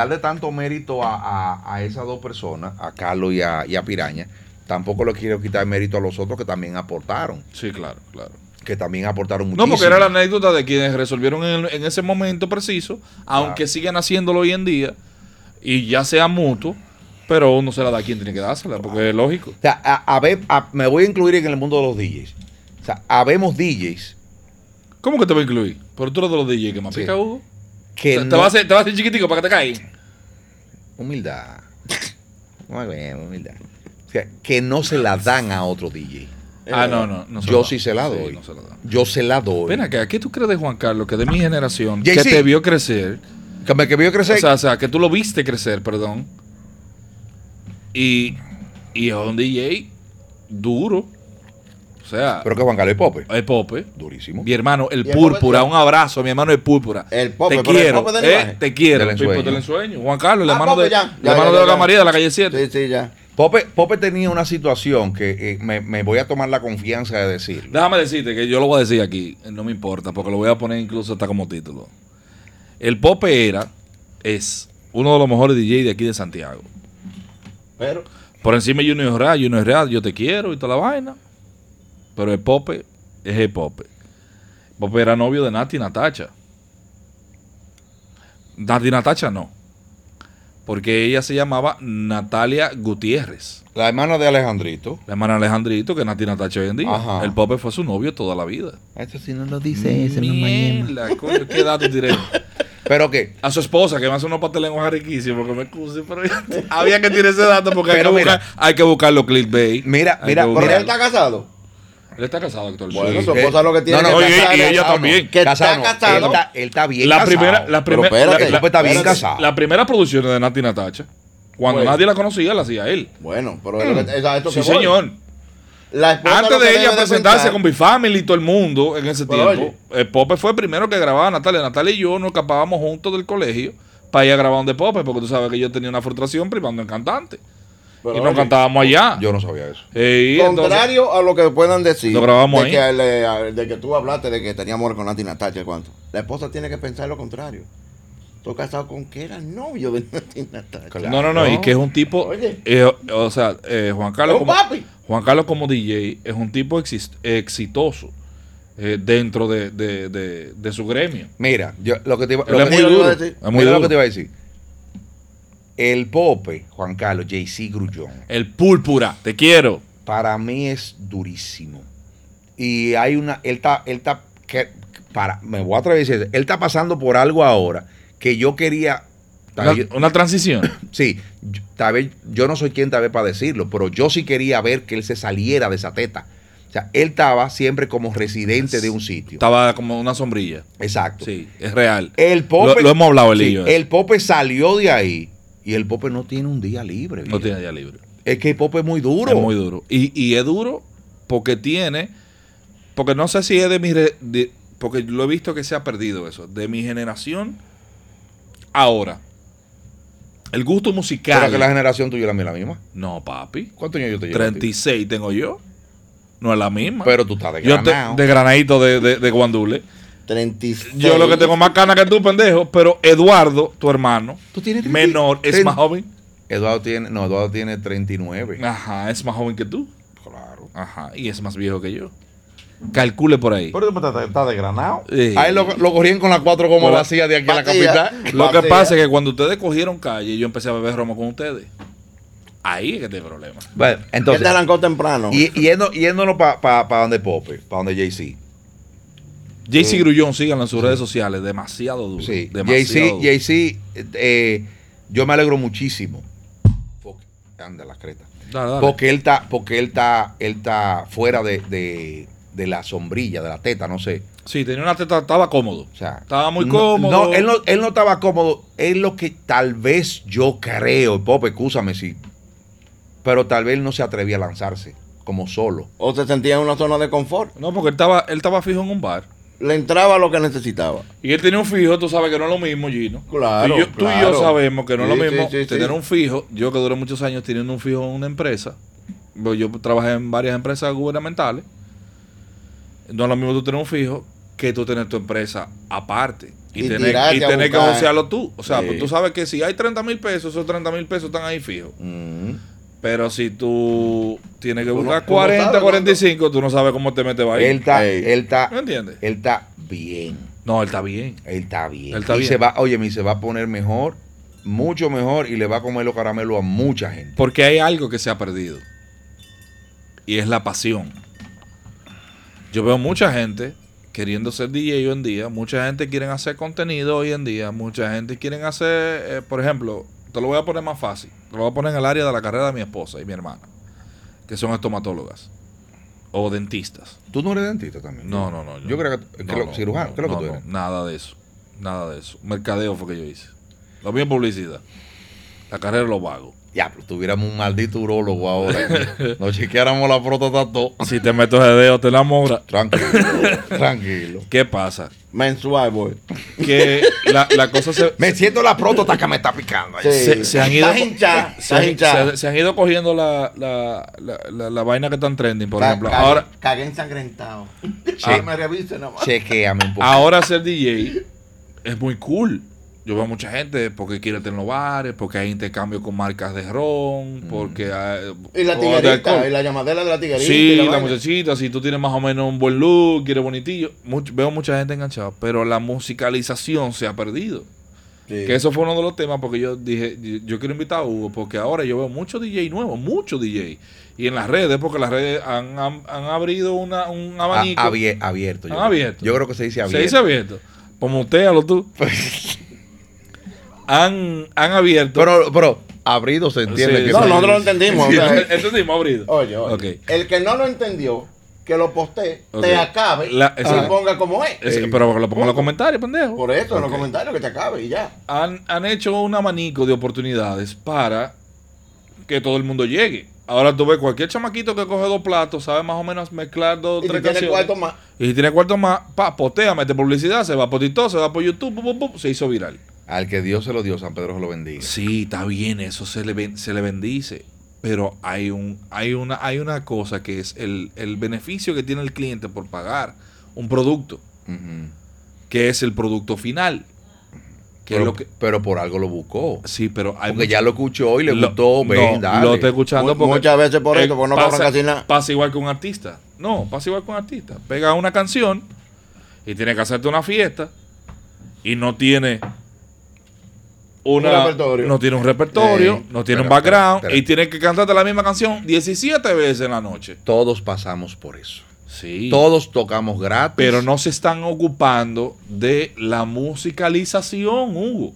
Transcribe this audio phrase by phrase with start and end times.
[0.00, 3.82] darle tanto mérito a, a- a esas dos personas, a Carlos y a, y a
[3.82, 4.26] Piraña,
[4.66, 8.30] tampoco le quiero quitar mérito a los otros que también aportaron, Sí, claro, claro.
[8.64, 9.74] que también aportaron No, muchísimo.
[9.76, 13.96] porque era la anécdota de quienes resolvieron en, el- en ese momento preciso, aunque siguen
[13.96, 14.94] haciéndolo hoy en día,
[15.62, 16.74] y ya sea mutuo,
[17.28, 19.50] pero uno se la da a quien tiene que dársela, porque es lógico.
[19.50, 21.96] O sea, a, a ver, a- me voy a incluir en el mundo de los
[21.96, 22.34] DJs.
[22.82, 24.16] O sea, habemos DJs
[25.00, 25.78] ¿Cómo que te va a incluir?
[25.96, 27.00] Pero tú eres de los DJ que más Sí.
[27.00, 27.40] pica, Hugo.
[27.96, 29.54] que te, te no- va a hacer, te va a hacer chiquitico para que te
[29.54, 29.89] caigan.
[31.00, 31.60] Humildad.
[32.68, 33.54] Muy bien, humildad.
[34.06, 36.28] O sea, que no se la dan a otro DJ.
[36.70, 37.24] Ah, no, no.
[37.26, 38.34] no Yo sí se la doy.
[38.34, 38.60] no se la.
[38.84, 39.66] Yo se la doy.
[39.66, 42.60] Ven acá, ¿qué tú crees de Juan Carlos, que de mi generación, que te vio
[42.60, 43.18] crecer?
[43.64, 44.36] Que me que vio crecer.
[44.36, 46.26] O sea, o sea, que tú lo viste crecer, perdón.
[47.94, 48.36] Y,
[48.92, 49.88] y es un DJ
[50.50, 51.08] duro.
[52.10, 53.24] Sea, pero que Juan Carlos y Pope.
[53.30, 53.86] es Pope.
[53.96, 54.42] Durísimo.
[54.42, 57.06] Mi hermano, el el púrpura, un abrazo, mi hermano el púrpura.
[57.10, 58.98] El Pope, te pero el quiero, Pope del eh, te quiero.
[59.06, 59.42] Del ensueño.
[59.42, 60.00] del ensueño.
[60.00, 61.02] Juan Carlos, el Ah, hermano Pope, de, ya.
[61.02, 61.76] el Ya, hermano ya, de ya.
[61.76, 62.66] María de la calle 7.
[62.66, 63.12] Sí, sí, ya.
[63.36, 67.28] Pope, Pope tenía una situación que eh, me, me voy a tomar la confianza de
[67.32, 67.70] decir.
[67.70, 70.50] Déjame decirte que yo lo voy a decir aquí, no me importa, porque lo voy
[70.50, 71.88] a poner incluso hasta como título.
[72.80, 73.68] El Pope era,
[74.22, 76.60] es uno de los mejores DJ de aquí de Santiago.
[77.78, 78.04] Pero,
[78.42, 81.14] Por encima de Junior Real, Junior Real, yo te quiero y toda la vaina.
[82.14, 82.84] Pero el Pope
[83.24, 83.84] es el Pope.
[84.78, 86.30] Pope era novio de Nati Natacha.
[88.56, 89.50] Nati Natacha no.
[90.66, 93.64] Porque ella se llamaba Natalia Gutiérrez.
[93.74, 94.98] La hermana de Alejandrito.
[95.06, 96.94] La hermana de Alejandrito, que es Nati Natacha hoy en día.
[96.94, 97.24] Ajá.
[97.24, 98.72] El Pope fue su novio toda la vida.
[98.96, 102.10] Eso sí no lo Mierda, coño, qué dato diré.
[102.90, 106.22] Pero que, A su esposa, que me hace unos pastelenguas riquísimos, que me excuse, pero
[106.70, 108.38] había que tirar ese dato porque hay que, mira.
[108.38, 109.84] buscar, hay que buscar los clickbait.
[109.84, 111.46] Mira, Hay mira, ¿pero él está casado?
[112.20, 113.02] Él está casado actualmente.
[113.02, 115.28] Bueno, su esposa lo que tiene No, que no, Oye, casar y ella también.
[115.30, 116.16] Que casado, está casado.
[116.18, 117.28] Él está, él está bien la casado.
[117.30, 119.20] primera, la Pero primera, espérate, la- El Pope está bien espérate.
[119.20, 119.40] casado.
[119.40, 121.06] la primera producción de Nati Natacha,
[121.56, 123.08] cuando nadie la conocía, la hacía él.
[123.20, 124.76] Bueno, pero es lo que- es a esto Sí, que voy.
[124.76, 125.10] señor.
[125.92, 129.50] La Antes que de ella presentarse con B-Family y todo el mundo en ese Pero
[129.52, 131.62] tiempo, el Pope fue el primero que grababa a Natalia.
[131.62, 133.72] Natalia y yo nos escapábamos juntos del colegio
[134.12, 136.80] para ir a grabar donde Pope, porque tú sabes que yo tenía una frustración privando
[136.82, 137.40] en cantante.
[138.02, 139.18] Pero y nos oye, cantábamos allá.
[139.20, 139.82] Yo no sabía eso.
[139.94, 142.12] Eh, entonces- Contrario a lo que puedan decir.
[142.12, 142.72] Lo grabamos de ahí.
[142.72, 145.90] Que, le- de que tú hablaste de que tenía amor con Nati Natacha, ¿cuánto?
[146.12, 147.62] La esposa tiene que pensar lo contrario.
[148.38, 150.88] Estoy casado con que era novio de Nati Natacha.
[150.88, 151.10] Claro.
[151.10, 152.58] No, no, no, y que es un tipo, Oye.
[152.64, 154.84] eh, o sea, eh, Juan Carlos Es como, papi.
[155.06, 158.10] Juan Carlos como DJ es un tipo exis- exitoso
[158.78, 161.26] eh, dentro de, de- de- de su gremio.
[161.36, 162.96] Mira, yo lo que te iba, lo es que- muy duro.
[162.96, 163.36] iba a decir.
[163.36, 163.80] Es muy mira lo duro.
[163.82, 164.30] que te iba a decir.
[165.80, 169.80] El Pope, Juan Carlos, JC Grullón, El púrpura, te quiero.
[170.04, 171.82] para mí es durísimo.
[172.56, 174.68] Y hay una, él está, él está, que,
[175.14, 177.86] para, me voy a atrever a decir, él está pasando por algo ahora
[178.18, 179.04] que yo quería,
[179.94, 180.70] Una, transición.
[180.90, 184.24] sí, yo- tal vez, yo no soy quien tal vez para decirlo, pero yo sí
[184.24, 186.26] quería ver que él se saliera de esa teta.
[186.68, 189.36] O sea, él estaba siempre como residente de un sitio.
[189.36, 190.62] Estaba como una sombrilla.
[190.78, 191.24] Exacto.
[191.24, 192.12] Sí, es real.
[192.18, 195.30] El Pope, Lo- lo hemos hablado, y sí, el Pope salió de ahí
[195.70, 197.24] y el Pope no tiene un día libre.
[197.24, 197.98] No tiene día libre.
[198.24, 199.30] Es que el Pope es muy duro.
[199.30, 199.84] Es muy duro.
[199.88, 200.82] Y, y es duro
[201.26, 202.10] porque tiene.
[202.94, 203.92] Porque no sé si es de mi.
[203.92, 206.46] re- de- porque lo he visto que se ha perdido eso.
[206.46, 207.56] De mi generación.
[208.72, 209.20] Ahora.
[210.52, 211.38] El gusto musical.
[211.40, 212.78] Pero que la generación tuya y la mía es la misma.
[212.94, 213.66] No, papi.
[213.74, 214.42] ¿Cuántos años yo te llevo?
[214.42, 214.52] a ti?
[214.58, 215.58] 36 tengo yo.
[216.40, 217.04] No es la misma.
[217.04, 218.16] Pero tú estás de yo te- granado.
[218.16, 219.82] de granadito de, de, de Guandule.
[220.30, 220.94] 36.
[220.96, 222.70] Yo lo que tengo más cana que tú, pendejo.
[222.70, 224.98] Pero Eduardo, tu hermano, ¿Tú tienes 30?
[224.98, 226.04] menor, es más joven.
[226.48, 228.64] Eduardo tiene, no, Eduardo tiene 39.
[228.64, 229.88] Ajá, es más joven que tú.
[230.22, 230.68] Claro.
[230.72, 232.10] Ajá, y es más viejo que yo.
[232.92, 233.72] Calcule por ahí.
[233.72, 235.02] Pero tú estás está de granado.
[235.10, 235.34] Sí.
[235.36, 237.64] A él lo, lo corrían con las cuatro gomas Pero- vacías de aquí a la
[237.64, 238.22] capital.
[238.32, 241.26] Lo que pasa es que cuando ustedes cogieron calle, yo empecé a beber romo con
[241.26, 241.66] ustedes.
[242.62, 243.58] Ahí es que te problema.
[243.74, 245.30] Bueno, Él entonces, te arrancó temprano.
[245.32, 248.36] y, yendo, yéndonos para pa, pa donde Pope, para donde JC.
[249.70, 251.42] JC Grullón, síganlo en sus redes sociales.
[251.42, 252.24] Demasiado duro.
[252.24, 253.22] Sí, demasiado duro.
[253.22, 253.78] JC,
[254.14, 254.64] eh,
[255.08, 256.22] yo me alegro muchísimo.
[257.02, 257.24] Porque,
[257.58, 258.24] anda la creta.
[258.52, 258.80] Dale, dale.
[258.80, 263.48] Porque él está, porque él está, él está fuera de, de, de la sombrilla, de
[263.48, 264.22] la teta, no sé.
[264.44, 265.86] Sí, tenía una teta, estaba cómodo.
[265.92, 267.26] O sea, Estaba muy cómodo.
[267.26, 268.64] No, él no, él no estaba cómodo.
[268.76, 272.16] Es lo que tal vez yo creo, Pope, escúchame si.
[273.22, 274.94] Pero tal vez él no se atrevía a lanzarse
[275.24, 275.86] como solo.
[275.98, 277.54] O se sentía en una zona de confort.
[277.56, 279.24] No, porque él estaba, él estaba fijo en un bar.
[279.60, 281.02] Le entraba lo que necesitaba.
[281.22, 283.22] Y él tenía un fijo, tú sabes que no es lo mismo, Gino.
[283.30, 284.32] Claro, Tú y yo, tú y claro.
[284.32, 286.46] yo sabemos que no es lo mismo sí, sí, tener un fijo.
[286.50, 288.76] Yo que duré muchos años teniendo un fijo en una empresa.
[289.34, 291.64] Yo yo trabajé en varias empresas gubernamentales.
[293.12, 294.24] No es lo mismo tú tener un fijo
[294.56, 296.54] que tú tener tu empresa aparte.
[296.74, 298.52] Y, Y tener, y tener que josearlo tú.
[298.56, 301.26] O sea, pues tú sabes que si hay 30 mil pesos, esos 30 mil pesos
[301.26, 301.92] están ahí fijos.
[301.98, 302.52] Mm.
[303.00, 306.92] Pero si tú tienes que Tú no- buscar no 40, sabes 45, tú no sabes
[306.92, 307.64] cómo te metes ahí.
[307.64, 308.24] Él está, Ey.
[308.26, 309.16] él está, ¿Me entiendes?
[309.22, 310.36] él está bien.
[310.66, 311.36] No, él está bien.
[311.46, 312.14] Él está bien.
[312.14, 312.48] Él está y bien.
[312.48, 314.16] se va, oye, y se va a poner mejor,
[314.64, 317.32] mucho mejor, y le va a comer los caramelos a mucha gente.
[317.36, 318.76] Porque hay algo que se ha perdido.
[320.26, 321.10] Y es la pasión.
[322.72, 323.72] Yo veo mucha gente
[324.12, 325.48] queriendo ser DJ hoy en día.
[325.48, 327.70] Mucha gente quiere hacer contenido hoy en día.
[327.70, 331.30] Mucha gente quiere hacer, eh, por ejemplo, te lo voy a poner más fácil.
[331.50, 333.24] Te lo voy a poner en el área de la carrera de mi esposa y
[333.24, 333.60] mi hermana.
[334.48, 335.50] Que son estomatólogas.
[336.32, 337.18] O dentistas.
[337.32, 338.28] ¿Tú no eres dentista también?
[338.30, 338.78] No, no, no.
[338.80, 340.52] Yo, creo que, que no, lo- no, cirujano, no, ¿qué es lo no, que tú
[340.54, 340.64] eres?
[340.66, 341.36] nada de eso.
[341.80, 342.38] Nada de eso.
[342.42, 343.48] Mercadeo fue que yo hice.
[344.04, 344.80] Lo mío publicidad.
[345.70, 346.54] La carrera lo vago.
[346.72, 348.78] Ya, pero tuviéramos un maldito urólogo ahora.
[349.40, 350.92] Nos chequeáramos la próstata todo.
[351.04, 352.62] Si te meto ese dedo, te enamora.
[352.64, 353.02] Tranquilo,
[353.68, 354.40] tranquilo.
[354.48, 355.08] ¿Qué pasa?
[355.32, 356.16] Mensual, boy.
[356.64, 357.02] Que
[357.32, 359.98] la, la cosa se, Me siento la próstata que me está picando.
[360.00, 360.10] Sí.
[360.12, 360.96] se, se han ido.
[360.96, 362.30] Hinchada, se, estás han- hinchada.
[362.32, 365.82] se- se han ido cogiendo la, la, la, la- la vaina que están trending, por
[365.82, 366.08] ejemplo.
[366.08, 367.66] cagué- Ahora, Cagué ensangrentado.
[367.82, 368.14] Sí.
[368.24, 369.24] Ah, me revise nada más.
[369.24, 370.06] Chequeame un poco.
[370.06, 371.22] ahora ser DJ
[371.82, 372.62] es muy cool.
[373.10, 376.62] Yo veo mucha gente porque quiere tener los bares, porque hay intercambio con marcas de
[376.70, 378.32] ron, porque hay.
[378.54, 379.42] Y la alcohol.
[379.48, 380.46] y la llamadera de la tiguerita.
[380.46, 380.98] Sí, y la, vaina.
[381.00, 383.90] muchachita, si tú tienes más o menos un buen look, quieres bonitillo.
[384.06, 387.64] much- veo mucha gente enganchada, pero la musicalización se ha perdido.
[388.28, 388.44] Sí.
[388.46, 391.30] Que eso fue uno de los temas porque yo dije, yo- quiero invitar a Hugo
[391.30, 393.76] porque ahora yo veo muchos DJ nuevos, muchos DJ.
[394.18, 397.82] Y en las redes, porque las redes han, han, han abrido una, un A- abanico.
[397.82, 398.68] abie- abierto.
[398.68, 398.86] yo Ah, creo.
[398.86, 399.24] abierto.
[399.24, 400.02] Yo creo que se dice se abierto.
[400.04, 400.60] dice abierto.
[401.00, 401.90] Pues mutealo tú.
[403.90, 405.20] han, han abierto.
[405.20, 408.08] Pero, pero, abrido se entiende Sí, que No, nosotros lo entendimos.
[408.08, 409.24] o Sí, sea, entendimos abrido.
[409.28, 410.00] Oye, oye.
[410.08, 411.26] El que no lo entendió,
[411.64, 414.52] que lo postee, te acabe La- y esa- ponga como es.
[414.62, 416.36] Es- pero que lo pongo en los comentarios, pendejo.
[416.36, 418.10] Por eso, en los comentarios, que te acabe y ya.
[418.26, 421.34] han, han hecho un abanico de oportunidades para
[422.26, 423.28] que todo el mundo llegue.
[423.46, 427.02] Ahora tú ves cualquier chamaquito que coge dos platos, sabe más o menos mezclar dos
[427.02, 427.50] o Y tres si tiene canciones.
[427.50, 427.94] cuarto más.
[428.18, 431.32] Y si tiene cuarto más, pa, potea, mete publicidad, se va por TikTok, se va
[431.32, 432.78] por YouTube, pum, pum, pum, se hizo viral.
[433.10, 434.82] Al que Dios se lo dio, San Pedro se lo bendiga.
[434.82, 437.44] Sí, está bien, eso se le, ben- se le bendice.
[437.80, 442.02] Pero hay un, hay una, hay una cosa que es el, el beneficio que tiene
[442.02, 443.14] el cliente por pagar
[443.54, 444.20] un producto,
[445.48, 446.84] que es el producto final.
[447.84, 448.26] Que pero, es lo que.
[448.38, 449.60] pero por algo lo buscó.
[449.64, 451.84] Sí, pero hay Porque ya lo escuchó y le Lo- gustó.
[451.84, 452.46] Ven, no, dale.
[452.46, 455.06] Lo estoy escuchando porque muchas veces por eh, esto, porque no pasa, cobran casi nada.
[455.06, 456.20] Pasa igual que un artista.
[456.38, 457.56] No, pasa igual que un artista.
[457.66, 458.62] Pega una canción
[459.44, 460.70] y tiene que hacerte una fiesta
[461.64, 462.38] y no tiene
[464.04, 464.86] una, Un repertorio.
[464.86, 466.06] no tiene un repertorio, Sí.
[466.10, 467.16] no tiene un background pero, pero.
[467.18, 470.16] y tiene que cantarte la misma canción 17 veces en la noche.
[470.24, 471.62] Todos pasamos por eso.
[471.86, 472.28] Sí.
[472.30, 473.54] Todos tocamos gratis.
[473.56, 478.12] Pero no se están ocupando de la musicalización, Hugo.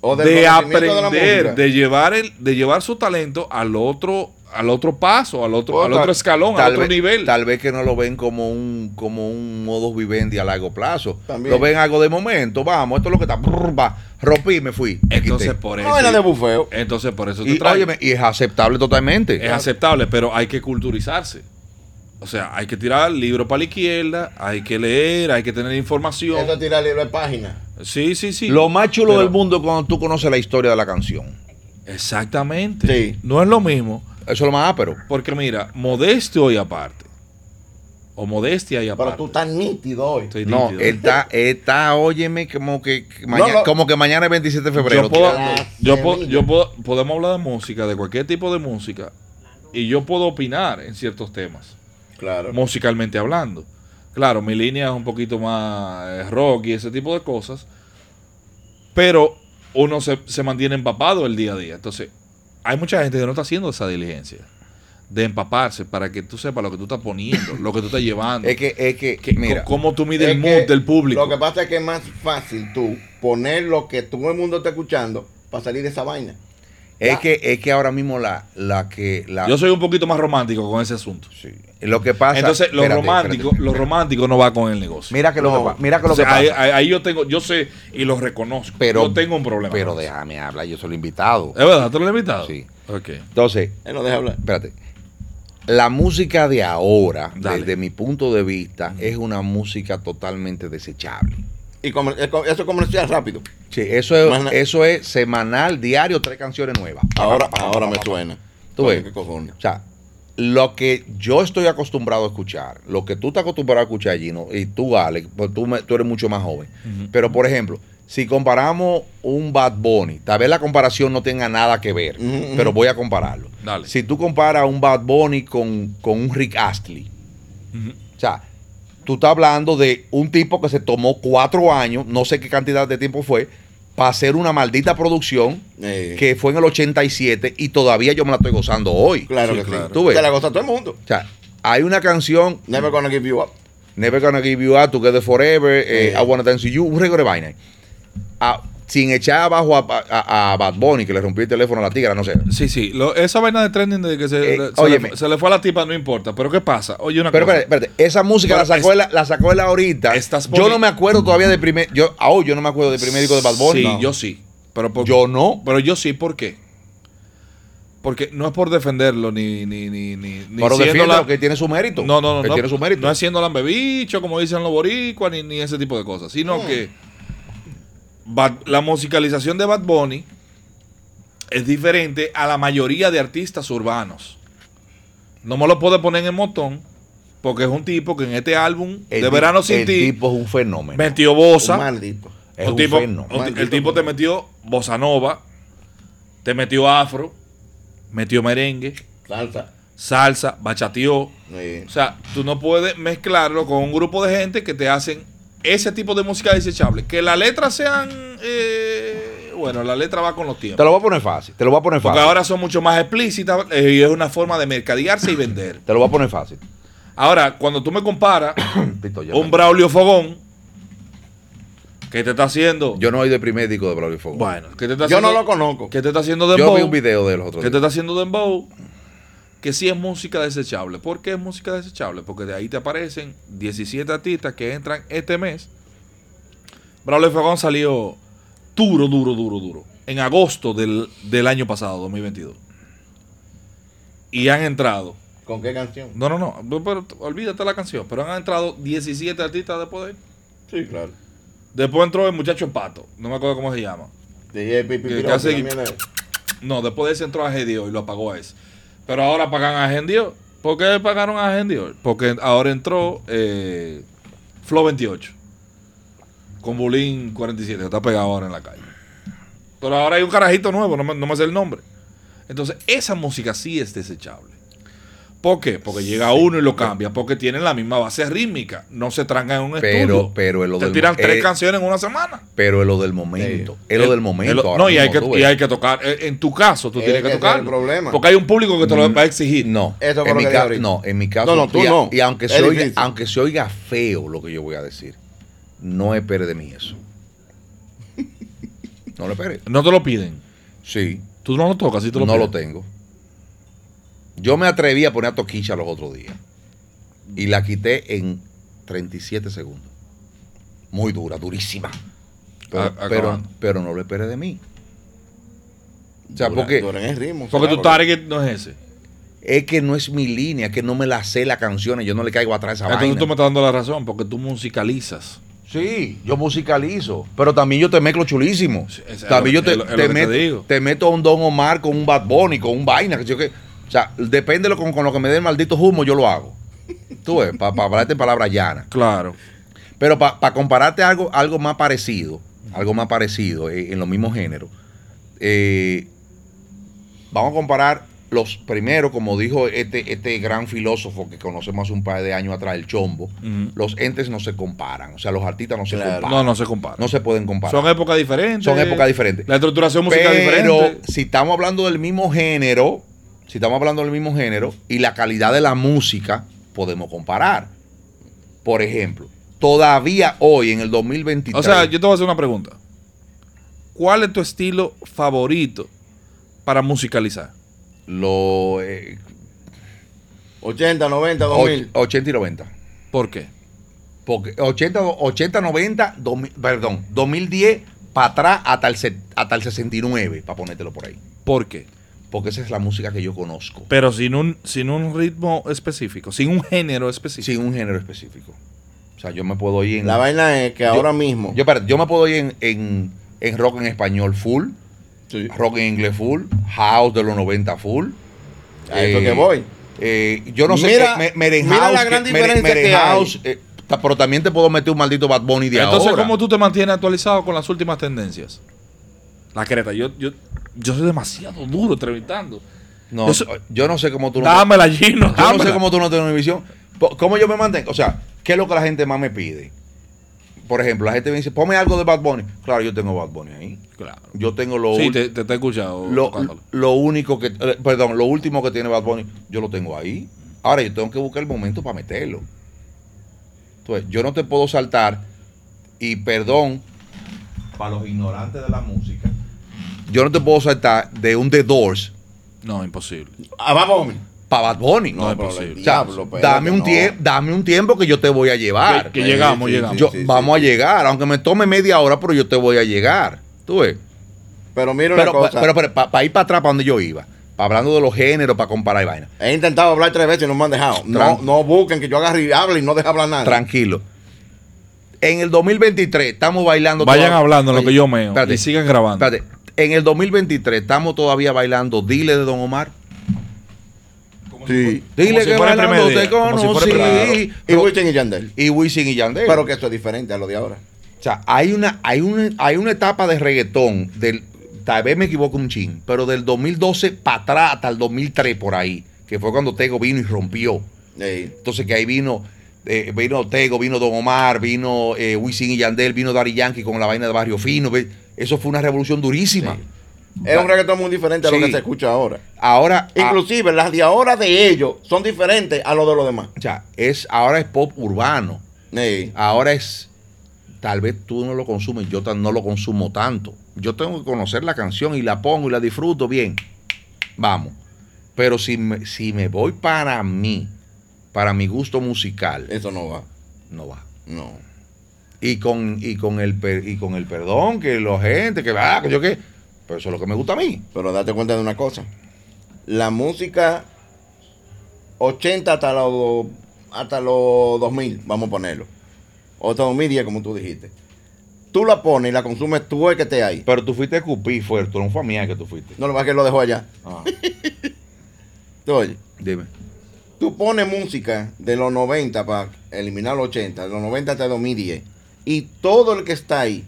[0.00, 1.54] O de de aprender, música.
[1.54, 5.82] de, llevar el, de llevar su talento al otro, al otro paso, al otro, O
[5.84, 7.24] al tal- otro escalón, al otro vez- nivel.
[7.24, 11.18] Tal vez que no lo ven como un como un modus vivendi a largo plazo.
[11.26, 11.52] También.
[11.52, 12.62] Lo ven algo de momento.
[12.64, 13.36] Vamos, esto es lo que está.
[13.36, 15.00] brr, va, rompí y me fui.
[15.10, 15.60] Entonces quité.
[15.60, 15.88] por eso.
[15.88, 16.68] vaina de bufeo.
[16.72, 19.44] Entonces por eso te y, óyeme, y es aceptable totalmente.
[19.44, 21.42] es aceptable, pero hay que culturizarse.
[22.20, 25.52] O sea, hay que tirar el libro para la izquierda, hay que leer, hay que
[25.52, 26.38] tener información.
[26.38, 27.58] Eso es tirar libre de página.
[27.82, 28.48] Sí, sí, sí.
[28.48, 31.26] Lo más chulo Pero- del mundo es cuando tú conoces la historia de la canción.
[31.86, 32.86] Exactamente.
[33.12, 33.18] Sí.
[33.22, 34.02] No es lo mismo.
[34.24, 34.96] Eso es lo más ápero.
[35.08, 37.04] Porque mira, modestio y aparte.
[38.16, 39.12] O modestia y aparte.
[39.12, 40.24] Pero tú estás nítido hoy.
[40.24, 40.80] Estoy No, nítido.
[40.80, 43.62] él está, él está, óyeme, como que, mañana, no.
[43.64, 45.02] como que mañana es 27 de febrero.
[45.02, 45.32] yo puedo,
[45.80, 49.10] yo puedo- yo puedo- podemos hablar de música, de cualquier tipo de música,
[49.72, 51.76] y yo puedo opinar en ciertos temas,
[52.16, 52.52] Claro.
[52.52, 53.64] musicalmente hablando.
[54.12, 57.66] Claro, mi línea es un poquito más eh, rock y ese tipo de cosas,
[58.94, 59.36] pero
[59.74, 61.74] uno se, se mantiene empapado el día a día.
[61.74, 62.10] Entonces,
[62.64, 64.38] hay mucha gente que no está haciendo esa diligencia
[65.10, 68.00] de empaparse para que tú sepas lo que tú estás poniendo, lo que tú estás
[68.00, 71.20] llevando, Es que, es que, que- mira, cómo tú mides Es el mood del público.
[71.20, 74.56] Lo que pasa es que es más fácil tú poner lo que todo el mundo
[74.56, 76.34] está escuchando para salir de esa vaina.
[77.12, 80.18] Es que, es que ahora mismo la, la que, la, Yo soy un poquito más
[80.18, 81.28] romántico con ese asunto.
[81.40, 81.48] sí.
[81.80, 82.38] lo que pasa.
[82.38, 83.62] Entonces, lo espérate, romántico, espérate.
[83.64, 85.14] lo romántico no va con el negocio.
[85.14, 85.76] Mira que lo No.
[85.78, 86.62] mira que lo O sea, que ahí, pasa.
[86.62, 88.76] ahí- ahí yo tengo, yo sé y lo reconozco.
[88.78, 89.70] Pero- yo tengo un problema.
[89.72, 91.50] Pero déjame hablar, yo soy el invitado.
[91.50, 91.90] ¿Es verdad?
[91.90, 92.46] ¿Tú lo has invitado?
[92.46, 92.64] Sí.
[92.88, 93.08] Ok.
[93.10, 94.36] Entonces, Él no deja hablar.
[94.38, 94.72] espérate.
[95.66, 97.60] La música de ahora, Dale.
[97.60, 101.36] desde mi punto de vista, es una música totalmente desechable.
[101.86, 103.40] Y comer- co- eso es comercial rápido.
[103.70, 107.04] Sí, eso es, eso es semanal, diario, tres canciones nuevas.
[107.16, 108.38] Ahora, ahora me suena.
[108.74, 109.02] Tú ves.
[109.04, 109.54] ¿Qué cojones?
[109.56, 109.82] O sea,
[110.36, 114.46] lo que yo estoy acostumbrado a escuchar, lo que tú estás acostumbrado a escuchar, Gino,
[114.52, 116.68] y tú, Alex, pues tú, me- tú eres mucho más joven.
[117.12, 121.80] Pero, por ejemplo, si comparamos un Bad Bunny, tal vez la comparación no tenga nada
[121.80, 122.16] que ver,
[122.56, 123.48] pero voy a compararlo.
[123.64, 123.86] Dale.
[123.88, 127.08] Si tú comparas un Bad Bunny con, con un Rick Astley,
[128.16, 128.42] o sea,
[129.04, 132.86] tú estás hablando de un tipo que se tomó cuatro años, no sé qué cantidad
[132.88, 133.48] de tiempo fue,
[133.94, 138.30] para hacer una maldita producción Eh, que fue en el 87 y todavía yo me
[138.32, 139.26] la estoy gozando hoy.
[139.26, 139.86] claro Sí, que claro.
[139.86, 139.92] sí.
[139.92, 140.16] Tú ves.
[140.16, 140.96] Te la goza todo el mundo.
[141.02, 141.28] O sea,
[141.62, 143.50] hay una canción, Never gonna give you up.
[143.96, 146.20] Never Gonna Give You Up, Together Forever, eh, Sí.
[146.20, 147.52] I Wanna Dance With You, un récord de vaina.
[148.40, 151.84] Ah, sin echar abajo a, a- a Bad Bunny, que le rompió el teléfono a
[151.84, 152.34] la tigra, no sé.
[152.50, 152.90] Sí, sí.
[152.92, 155.48] Lo- esa vaina de trending de que se, Eh, le- se, le, se le fue
[155.48, 156.34] a la tipa, no importa.
[156.34, 156.96] Pero ¿qué pasa?
[157.00, 157.58] Oye, una Pero cosa.
[157.60, 160.14] espérate, espérate, esa música Pero la sacó, es- él, la sacó él ahorita.
[160.14, 163.00] Estás yo no me acuerdo todavía del primer, yo, hoy yo no me acuerdo del
[163.00, 163.80] primer disco de Bad Bunny.
[163.80, 164.00] Sí, No.
[164.00, 164.42] yo sí.
[164.74, 165.62] Pero por- Yo no.
[165.64, 166.56] Pero yo sí, ¿por qué?
[168.02, 171.26] Porque no es por defenderlo ni ni ni ni, ni Pero siendo defiende la- lo
[171.26, 172.02] que tiene su mérito.
[172.04, 172.54] No, no, no, Que no.
[172.54, 173.00] tiene su mérito.
[173.00, 176.30] No es siendo lambebicho, como dicen los boricuas, ni, ni ese tipo de cosas.
[176.30, 176.66] Sino Mm.
[176.66, 176.90] que
[178.26, 180.24] Bad- la musicalización de Bad Bunny
[181.50, 184.38] es diferente a la mayoría de artistas urbanos.
[185.42, 186.80] No me lo puedo poner en el montón,
[187.42, 190.28] porque es un tipo que en este álbum El de Verano Sin el Ti tipo
[190.32, 190.96] es un fenómeno.
[190.96, 191.76] metió Un bosa.
[191.76, 192.30] maldito.
[192.56, 193.22] Es un un tipo- fenómeno.
[193.24, 195.40] un ti- el Maldito tipo te metió bossa nova,
[196.42, 197.34] te metió afro,
[198.12, 198.94] metió merengue,
[199.28, 199.72] Salsa.
[199.96, 201.30] salsa, bachateó.
[201.50, 201.82] Sí.
[201.86, 205.24] O sea, tú no puedes mezclarlo con un grupo de gente que te hacen
[205.64, 207.04] ese tipo de música desechable.
[207.06, 208.08] Que las letras sean.
[208.42, 210.84] eh, bueno, la letra va con los Te tiempos.
[210.84, 211.54] lo voy a poner fácil.
[211.56, 212.28] Te lo voy a poner Porque fácil.
[212.28, 215.80] ahora son mucho más explícitas eh, y es una forma de mercadearse y vender.
[215.84, 216.58] Te lo voy a poner fácil.
[217.16, 218.54] Ahora, cuando tú me comparas
[219.32, 220.36] un Braulio Fogón,
[222.10, 222.96] que te está haciendo.
[222.98, 224.38] Yo no oí del primer disco de Braulio Fogón.
[224.38, 225.32] bueno, que te está Yo haciendo.
[225.32, 225.90] no lo conozco.
[225.90, 226.76] Que te está haciendo Yo dembow.
[226.76, 228.68] vi un video de los otros que te está haciendo Dembow,
[229.64, 230.98] que sí es música desechable.
[230.98, 232.20] ¿Por qué es música desechable?
[232.20, 235.70] Porque de ahí te aparecen 17 artistas que entran este mes.
[237.02, 238.14] Braulio Fogón salió
[238.76, 239.84] duro, duro, duro, duro.
[240.06, 242.54] En agosto del, del año pasado, 2022.
[244.32, 245.16] Y han entrado.
[245.46, 246.10] ¿Con qué canción?
[246.14, 246.84] No, no, no.
[246.84, 248.04] pero olvídate la canción.
[248.06, 250.14] Pero han entrado 17 artistas de poder.
[250.70, 251.10] Sí, claro.
[251.72, 253.06] Después entró el muchacho Pato.
[253.16, 254.08] No me acuerdo cómo se llama.
[254.52, 255.96] DJ Pipi Que
[256.60, 258.54] No, después de ese entró a Gendio y lo apagó a ese.
[259.06, 260.34] Pero ahora pagan a Gendio.
[260.62, 261.94] ¿Por qué pagaron a Gendio?
[262.02, 264.02] Porque ahora entró eh,
[264.64, 265.32] Flow 28.
[266.60, 268.80] Con Bulín 47, que está pegado ahora en la calle.
[269.80, 271.82] Pero ahora hay un carajito nuevo, no me, no me sé el nombre.
[272.48, 274.54] Entonces, esa música sí es desechable.
[275.44, 275.78] ¿Por qué?
[275.78, 277.10] Porque llega uno y lo cambia.
[277.10, 278.86] Porque tienen la misma base rítmica.
[278.88, 280.32] No se trancan en un Pero, estudio.
[280.34, 282.40] pero es lo Te del tiran tres eh, canciones en una semana.
[282.54, 283.76] Pero es lo del momento.
[283.86, 284.66] Es lo El- del momento.
[284.66, 286.00] ahora no, y hay, que, y hay que tocar.
[286.02, 287.62] eh, En tu caso, tú Es tienes que que tocar.
[287.62, 288.10] problema.
[288.10, 289.66] Porque hay un público que te lo va a exigir.
[289.66, 291.44] No, Eso fue en lo mi ca- no, en mi caso.
[291.54, 292.08] No, no, tú y, no.
[292.10, 295.14] y aunque, se oiga, aunque se oiga feo lo que yo voy a decir,
[295.82, 296.96] no espere de mí eso.
[299.18, 299.60] No lo espere.
[299.68, 300.40] No te lo piden.
[300.82, 302.46] Sí, Tú no lo tocas, si te lo no piden.
[302.46, 302.84] lo tengo.
[304.36, 306.34] Yo me atreví a poner a Toquicha los otros días.
[307.36, 308.40] Y la quité en
[308.84, 309.88] 37 segundos.
[310.90, 311.90] Muy dura, durísima.
[312.70, 313.48] Pero, A- pero, acabando.
[313.60, 314.58] pero no lo espere de mí.
[316.32, 317.48] O sea, Dura- porque dura en el ritmo.
[317.50, 318.74] Porque tu target no es ese.
[319.46, 322.22] es que no es mi línea, que no me la sé las canciones, yo no
[322.22, 323.20] le caigo atrás a esa Entonces vaina.
[323.20, 325.38] tú me estás dando la razón, porque tú musicalizas.
[325.70, 328.86] Sí, yo musicalizo, pero también yo te mezclo chulísimo.
[328.88, 329.90] Sí, es- es también lo- yo te, es lo- es
[330.52, 333.18] lo te te meto a un Don Omar con un Bad Bunny, con un vaina,
[333.18, 333.50] que yo que,
[333.86, 336.14] o sea, depende de lo, con, con lo que me dé el maldito humo, yo
[336.14, 336.54] lo hago.
[337.24, 338.86] Tú ves, para hablarte en palabras llanas.
[338.88, 339.34] Claro.
[339.98, 342.40] Pero para compararte algo, algo más parecido,
[342.72, 344.68] algo más parecido eh, en los mismos géneros,
[345.40, 346.06] eh,
[347.30, 352.02] vamos a comparar los primeros, como dijo este, este gran filósofo que conocemos hace un
[352.02, 353.30] par de años atrás, el Chombo,
[353.76, 356.20] los entes no se comparan, o sea, los artistas no se Claro.
[356.22, 356.30] comparan.
[356.38, 356.96] No, no se compara.
[356.98, 357.70] No se pueden comparar.
[357.80, 358.64] Son épocas diferentes.
[358.64, 359.46] Son épocas diferentes.
[359.46, 361.12] La estructuración musical es Pero diferente.
[361.12, 363.02] si estamos hablando del mismo género,
[363.54, 367.68] si estamos hablando del mismo género y la calidad de la música, podemos comparar.
[368.64, 369.28] Por ejemplo,
[369.60, 371.54] todavía hoy en el 2023.
[371.60, 372.72] O sea, yo te voy a hacer una pregunta.
[373.92, 375.88] ¿Cuál es tu estilo favorito
[376.64, 377.52] para musicalizar?
[378.08, 379.18] lo, eh,
[380.62, 381.90] 80, 90, och- 2000.
[381.92, 382.72] 80 y 90.
[383.12, 383.46] ¿Por qué?
[384.26, 387.82] Porque 80, 80 90, 2000 perdón, 2010
[388.12, 391.16] para atrás hasta el, se- hasta el 69, para ponértelo por ahí.
[391.44, 391.86] ¿Por qué?
[392.30, 396.32] Porque esa es la música que yo conozco, Pero sin un, sin un ritmo específico,
[396.32, 397.46] sin un género específico.
[397.46, 398.52] sin un género específico.
[399.16, 400.06] O sea, yo me puedo ir en.
[400.06, 401.52] La vaina es que ahora mismo.
[401.54, 404.68] Yo, espérate, yo me puedo ir en, en, en rock en español full,
[405.28, 405.48] Sí.
[405.56, 408.08] rock en inglés full, house de los 90 full.
[408.92, 409.62] A eso eh, que voy.
[410.00, 413.00] Eh, yo no sé, Mira- eh, Me- mira la gran que- diferencia Meren que hay.
[413.16, 416.22] House, eh, ta- pero también te puedo meter un maldito Bad Bunny de Entonces, ahora.
[416.24, 418.60] ¿cómo tú te mantienes actualizado con las últimas tendencias?
[419.54, 420.30] La creta, yo, yo,
[420.76, 422.60] yo soy demasiado duro entrevistando.
[423.10, 425.34] No, Yo yo no sé cómo tú no Dámela, Gino.
[425.36, 426.62] Yo no sé cómo tú no tienes una visión.
[426.98, 427.90] Po- ¿Cómo yo me mantengo?
[427.90, 429.70] O sea, ¿qué es lo que la gente más me pide?
[430.66, 432.42] Por ejemplo, la gente me dice, ponme algo de Bad Bunny.
[432.64, 433.78] Claro, yo tengo Bad Bunny ahí.
[433.96, 434.20] Claro.
[434.32, 436.06] Yo tengo lo, Sí, te, te, te he escuchado.
[436.10, 436.32] lo,
[436.72, 440.28] lo único que, eh, perdón, lo último que tiene Bad Bunny, yo lo tengo ahí.
[440.62, 442.40] Ahora yo tengo que buscar el momento para meterlo.
[443.80, 445.20] Entonces, yo no te puedo saltar
[445.98, 446.80] y perdón
[447.76, 449.30] para los ignorantes de la música.
[450.10, 452.12] Yo no te puedo saltar de un The Doors
[452.62, 453.30] No, imposible.
[453.58, 454.14] Ah, vamos,
[454.48, 455.12] para Bad Bunny.
[455.12, 455.80] No, es pero posible.
[455.80, 456.84] O sea, diablo, espérate, dame un no.
[456.84, 459.10] tiempo, dame un tiempo que yo te voy a llevar.
[459.10, 459.96] Que, que llegamos, sí, llegamos.
[459.96, 460.64] Yo- sí, sí, vamos sí.
[460.66, 463.40] a llegar, aunque me tome media hora, pero yo te voy a llegar.
[463.66, 463.96] ¿Tú ves?
[464.74, 465.60] Pero mira una Pero, cosa.
[465.60, 468.68] pero, para ir para atrás, para donde yo iba, pa- hablando de los géneros, para
[468.68, 469.28] comparar y vaina.
[469.40, 471.02] He intentado hablar tres veces y no me han dejado.
[471.06, 473.44] No, Tran- no busquen que yo agarre y hable y no deje hablar nada.
[473.44, 474.02] Tranquilo.
[475.20, 477.04] En el 2023 estamos bailando.
[477.04, 478.28] Vayan toda- hablando en lo Oye, que yo meo.
[478.28, 479.24] espérate, y sigan grabando.
[479.24, 479.53] espérate.
[479.76, 482.90] En el 2023 estamos todavía bailando Dile de Don Omar.
[484.66, 485.02] Sí.
[485.16, 487.52] Dile si que bailando primer te conocí.
[487.66, 488.52] Y Wisin y Yandel.
[488.56, 489.46] Y Wisin y Yandel.
[489.46, 490.76] Pero que esto es diferente a lo de ahora.
[491.18, 494.42] O sea, hay una, hay una, hay una etapa de reggaetón del,
[494.84, 498.74] tal vez me equivoco un chin, pero del 2012 para atrás hasta el 2003 por
[498.74, 500.82] ahí, que fue cuando Tego vino y rompió.
[501.18, 501.52] Ey.
[501.56, 502.44] Entonces que ahí vino,
[502.84, 507.00] eh, vino Tego, vino Don Omar, vino eh, Wisin y Yandel, vino Daddy Yankee con
[507.00, 507.90] la vaina de Barrio Fino.
[507.90, 509.76] ve, Eso fue una revolución durísima.
[509.76, 510.40] Sí.
[510.46, 511.64] Es un reggaetón muy diferente a lo Sí.
[511.66, 512.40] que se escucha ahora.
[512.58, 516.48] Ahora, ah, Inclusive las de ahora de ellos son diferentes a lo de los demás.
[516.56, 518.60] o sea, es, ahora es pop urbano.
[518.92, 519.30] Ey.
[519.36, 520.08] Ahora es,
[520.80, 523.54] tal vez tú no lo consumes, yo no lo consumo tanto.
[523.76, 526.56] Yo tengo que conocer la canción y la pongo y la disfruto bien.
[527.36, 527.72] Vamos.
[528.34, 530.68] Pero si me, si me voy para mí,
[531.32, 533.22] para mi gusto musical, Eso no va.
[533.70, 534.04] no va.
[534.26, 534.50] No.
[535.46, 539.02] Y con, y con el per- y con el perdón que la gente que va,
[539.02, 539.36] que yo qué,
[539.86, 540.80] pero eso es lo que me gusta a mí.
[540.94, 542.04] Pero date cuenta de una cosa.
[542.86, 543.84] La música
[545.18, 546.46] 80 hasta los
[546.90, 548.86] hasta los 2000, vamos a ponerlo.
[549.58, 550.90] O hasta 2010, como tú dijiste.
[551.72, 553.62] Tú la pones y la consumes tú el que esté ahí.
[553.66, 555.92] Pero tú fuiste a Cupí, fue, tú no fue a mía que tú fuiste.
[555.98, 556.86] No lo más que lo dejó allá.
[557.04, 557.22] Ah,
[558.86, 559.64] Tú, oye, dime.
[560.38, 565.02] tú pones música de los 90 para eliminar los 80, de los 90 hasta 2010.
[565.44, 566.84] Y todo el que está ahí,